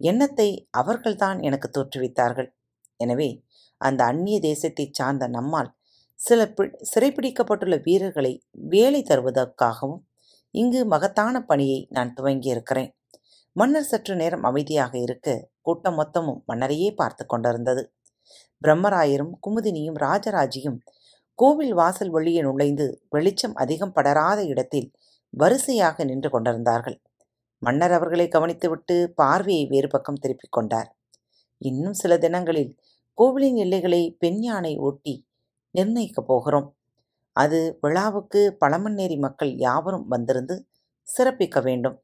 எண்ணத்தை 0.00 0.48
அவர்கள்தான் 0.70 1.38
எனக்கு 1.42 1.68
தோற்றுவித்தார்கள். 1.70 2.48
எனவே 2.96 3.28
அந்த 3.80 4.00
அந்நிய 4.04 4.38
தேசத்தைச் 4.40 4.94
சார்ந்த 4.94 5.24
நம்மால் 5.28 5.70
சில 6.20 6.40
பி 6.48 6.64
சிறைப்பிடிக்கப்பட்டுள்ள 6.94 7.76
வீரர்களை 7.82 8.32
வேலை 8.68 9.00
தருவதற்காகவும் 9.02 10.02
இங்கு 10.54 10.80
மகத்தான 10.84 11.40
பணியை 11.40 11.80
நான் 11.90 12.14
துவங்கியிருக்கிறேன். 12.16 12.90
மன்னர் 13.56 13.88
சற்று 13.90 14.14
நேரம் 14.16 14.42
அமைதியாக 14.42 14.94
இருக்க 14.98 15.28
கூட்டம் 15.60 15.98
மொத்தமும் 16.00 16.40
மன்னரையே 16.46 16.90
பார்த்து 16.94 17.24
கொண்டிருந்தது. 17.26 17.82
பிரம்மராயரும் 18.62 19.32
குமுதினியும் 19.46 19.98
ராஜராஜியும் 19.98 20.78
கோவில் 21.34 21.74
வாசல் 21.74 22.10
வழியே 22.10 22.40
நுழைந்து 22.40 23.02
வெளிச்சம் 23.10 23.54
அதிகம் 23.54 23.92
படராத 23.94 24.46
இடத்தில் 24.46 24.92
வரிசையாக 25.30 26.04
நின்று 26.04 26.30
கொண்டிருந்தார்கள். 26.30 27.00
மன்னர் 27.58 27.92
அவர்களை 27.92 28.28
கவனித்துவிட்டு 28.28 29.06
பார்வையை 29.06 29.66
வேறு 29.66 29.88
பக்கம் 29.88 30.14
திருப்பிக் 30.14 30.52
கொண்டார். 30.52 30.96
இன்னும் 31.58 31.92
சில 31.92 32.18
தினங்களில் 32.18 32.76
கோவிலின் 33.14 33.56
எல்லைகளை 33.56 34.16
பெண் 34.18 34.42
யானை 34.42 34.78
ஒட்டி 34.78 35.26
நிர்ணயிக்கப் 35.78 36.26
போகிறோம். 36.26 36.76
அது 37.32 37.78
விழாவுக்கு 37.80 38.56
பழமன்னேரி 38.60 39.18
மக்கள் 39.18 39.56
யாவரும் 39.56 40.08
வந்திருந்து 40.08 40.66
சிறப்பிக்க 41.18 41.62
வேண்டும். 41.62 42.02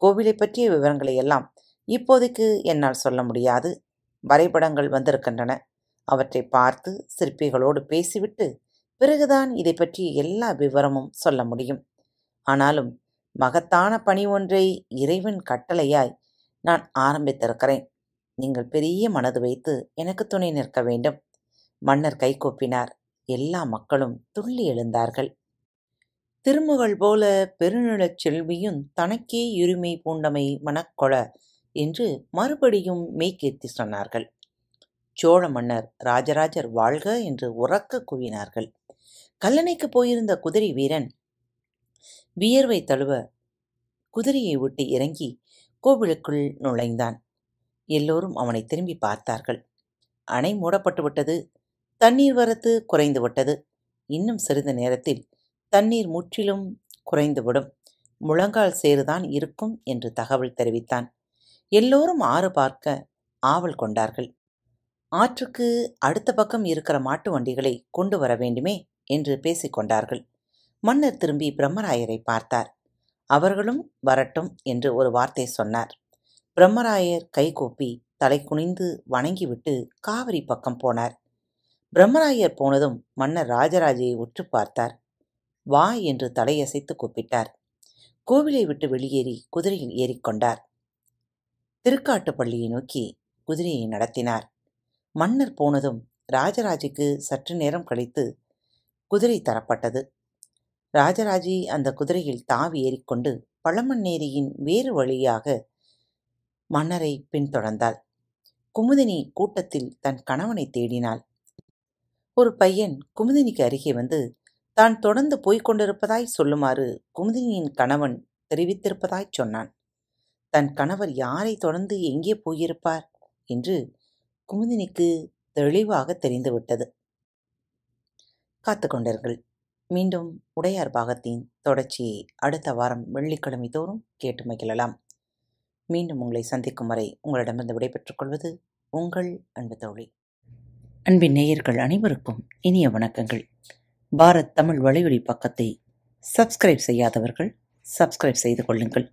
கோவிலை 0.00 0.32
பற்றிய 0.32 0.70
விவரங்களை 0.70 1.14
எல்லாம் 1.14 1.54
இப்போதைக்கு 1.88 2.62
என்னால் 2.62 2.92
சொல்ல 2.92 3.22
முடியாது. 3.22 3.82
வரைபடங்கள் 4.28 4.88
வந்திருக்கின்றன. 4.88 5.52
அவற்றை 6.04 6.42
பார்த்து 6.48 7.06
சிற்பிகளோடு 7.18 7.80
பேசிவிட்டு 7.80 8.46
பிறகுதான் 8.96 9.54
இதை 9.54 9.72
பற்றிய 9.72 10.22
எல்லா 10.22 10.50
விவரமும் 10.52 11.10
சொல்ல 11.12 11.44
முடியும். 11.44 11.86
ஆனாலும் 12.46 12.90
மகத்தான 13.36 14.02
பணி 14.02 14.26
ஒன்றை 14.26 14.86
இறைவன் 14.88 15.40
கட்டளையாய் 15.50 16.14
நான் 16.60 16.90
ஆரம்பித்திருக்கிறேன். 16.98 17.84
நீங்கள் 18.34 18.68
பெரிய 18.68 19.10
மனது 19.10 19.40
வைத்து 19.40 19.90
எனக்கு 19.94 20.26
துணை 20.26 20.50
நிற்க 20.50 20.82
வேண்டும். 20.82 21.18
மன்னர் 21.78 22.16
கைகூப்பினார். 22.16 22.92
எல்லா 23.28 23.64
மக்களும் 23.64 24.26
துள்ளி 24.32 24.70
எழுந்தார்கள். 24.70 25.30
திருமகள் 26.40 26.96
போல 26.96 27.54
பெருநிலச் 27.58 28.20
செல்வியும் 28.24 28.80
தனக்கே 28.92 29.42
உரிமை 29.62 30.02
பூண்டமை 30.04 30.44
மனக்கொள 30.60 31.14
என்று 31.72 32.26
மறுபடியும் 32.30 33.18
மெய்கேத்தி 33.18 33.68
சொன்னார்கள். 33.78 34.26
சோழ 35.12 35.48
மன்னர் 35.48 35.94
ராஜராஜர் 35.98 36.70
வாழ்க 36.70 37.20
என்று 37.20 37.68
உறக்க 37.68 38.04
குவினார்கள். 38.12 38.68
கல்லணைக்கு 39.42 39.86
போயிருந்த 39.90 40.38
குதிரை 40.38 40.72
வீரன் 40.72 41.08
வியர்வை 42.32 42.84
தழுவ 42.84 43.12
குதிரையை 44.10 44.56
விட்டு 44.56 44.86
இறங்கி 44.88 45.28
கோவிலுக்குள் 45.84 46.56
நுழைந்தான். 46.58 47.16
எல்லோரும் 47.88 48.36
அவனை 48.36 48.64
திரும்பி 48.64 48.96
பார்த்தார்கள். 48.96 49.60
அணை 50.24 50.54
மூடப்பட்டு 50.54 51.02
விட்டது 51.02 51.52
தண்ணீர் 51.96 52.34
வரத்து 52.34 52.84
குறைந்து 52.86 53.20
விட்டது. 53.20 53.54
இன்னும் 54.06 54.38
சிறிது 54.38 54.74
நேரத்தில் 54.74 55.28
தண்ணீர் 55.68 56.08
முற்றிலும் 56.08 56.80
குறைந்துவிடும் 57.10 57.68
முழங்கால் 58.16 58.78
சேருதான் 58.82 59.30
இருக்கும் 59.30 59.80
என்று 59.84 60.12
தகவல் 60.12 60.54
தெரிவித்தான். 60.54 61.14
எல்லோரும் 61.72 62.22
ஆறு 62.34 62.48
பார்க்க 62.50 63.08
ஆவல் 63.42 63.74
கொண்டார்கள். 63.74 64.28
ஆற்றுக்கு 65.12 65.66
அடுத்த 65.98 66.30
பக்கம் 66.32 66.64
இருக்கிற 66.64 66.96
மாட்டு 67.00 67.28
வண்டிகளை 67.30 67.72
கொண்டு 67.90 68.16
வர 68.18 68.32
வேண்டுமே 68.36 68.74
என்று 69.04 69.34
பேசிக்கொண்டார்கள் 69.42 70.22
மன்னர் 70.82 71.16
திரும்பி 71.16 71.48
பிரம்மராயரை 71.58 72.18
பார்த்தார். 72.22 72.68
அவர்களும் 73.26 73.80
வரட்டும் 74.00 74.50
என்று 74.62 74.88
ஒரு 74.94 75.10
வார்த்தை 75.10 75.46
சொன்னார். 75.46 75.92
பிரம்மராயர் 76.56 77.26
கைகூப்பி 77.30 77.90
தலை 78.16 78.38
குனிந்து 78.44 78.86
வணங்கிவிட்டு 79.06 79.74
காவிரி 80.00 80.40
பக்கம் 80.42 80.80
போனார். 80.82 81.14
பிரம்மராயர் 81.92 82.56
போனதும் 82.56 82.96
மன்னர் 83.12 83.48
ராஜராஜையை 83.48 84.16
உற்று 84.16 84.44
பார்த்தார். 84.48 84.94
வா 85.66 85.86
என்று 85.94 86.28
தலையசைத்து 86.38 86.94
கூப்பிட்டார். 86.94 87.50
கோவிலை 88.28 88.64
விட்டு 88.66 88.88
வெளியேறி 88.88 89.36
குதிரையில் 89.50 89.94
ஏறிக்கொண்டார் 90.02 90.60
திருக்காட்டுப்பள்ளியை 91.86 92.68
நோக்கி 92.68 93.02
குதிரையை 93.48 93.84
நடத்தினார். 93.86 94.46
மன்னர் 95.14 95.54
போனதும் 95.54 96.00
ராஜராஜுக்கு 96.32 97.06
சற்று 97.18 97.54
நேரம் 97.54 97.84
கழித்து 97.84 98.24
குதிரை 99.06 99.38
தரப்பட்டது. 99.48 100.00
ராஜராஜி 100.94 101.56
அந்த 101.66 101.88
குதிரையில் 101.92 102.44
தாவி 102.44 102.78
ஏறிக்கொண்டு 102.82 103.32
பழமண்ணேரியின் 103.68 104.50
வேறு 104.58 104.92
வழியாக 104.94 105.46
மன்னரை 106.66 107.12
பின்தொடர்ந்தாள். 107.32 107.98
குமுதினி 108.74 109.18
கூட்டத்தில் 109.32 109.90
தன் 110.00 110.20
கணவனை 110.22 110.70
தேடினாள். 110.78 111.20
ஒரு 112.36 112.50
பையன் 112.56 112.96
குமுதினிக்கு 113.20 113.62
அருகே 113.62 113.92
வந்து 113.92 114.20
தான் 114.78 114.98
தொடர்ந்து 114.98 115.36
போய்க் 115.40 115.66
கொண்டிருப்பதாய் 115.68 116.34
சொல்லுமாறு 116.36 116.86
குமுதினியின் 117.18 117.72
கணவன் 117.72 118.16
தெரிவித்திருப்பதாய் 118.50 119.34
சொன்னான். 119.38 119.70
தன் 120.50 120.72
கணவர் 120.72 121.12
யாரை 121.12 121.56
தொடர்ந்து 121.56 122.02
எங்கே 122.02 122.42
போயிருப்பார் 122.44 123.06
என்று 123.44 123.94
குமுதினிக்கு 124.52 125.26
தெளிவாக 125.52 126.14
தெரிந்துவிட்டது. 126.14 126.94
காத்துக்கொண்டீர்கள் 128.66 129.42
மீண்டும் 129.86 130.44
உடையார் 130.52 130.90
பாகத்தின் 130.90 131.52
தொடர்ச்சியை 131.60 132.26
அடுத்த 132.36 132.72
வாரம் 132.72 133.10
வெள்ளிக்கிழமை 133.10 133.68
தோறும் 133.68 134.06
கேட்டு 134.16 134.44
மகிழலாம். 134.44 134.94
மீண்டும் 135.86 136.20
உங்களை 136.20 136.42
சந்திக்கும் 136.42 136.86
வரை 136.86 137.18
உங்களிடமிருந்து 137.22 137.72
விடைபெற்றுக் 137.72 138.18
கொள்வது 138.18 138.62
உங்கள் 138.88 139.44
அன்பு 139.52 139.76
தோழி. 139.76 140.14
அன்பின் 141.02 141.32
நேயர்கள் 141.32 141.78
அனைவருக்கும் 141.78 142.46
இனிய 142.60 142.88
வணக்கங்கள். 142.88 143.42
பாரத் 144.16 144.52
தமிழ் 144.52 144.80
வலையொலி 144.80 145.24
பக்கத்தை 145.24 145.82
சப்ஸ்கிரைப் 146.38 146.86
செய்யாதவர்கள் 146.86 147.58
சப்ஸ்கிரைப் 147.98 148.42
செய்து 148.44 148.64
கொள்ளுங்கள். 148.64 149.12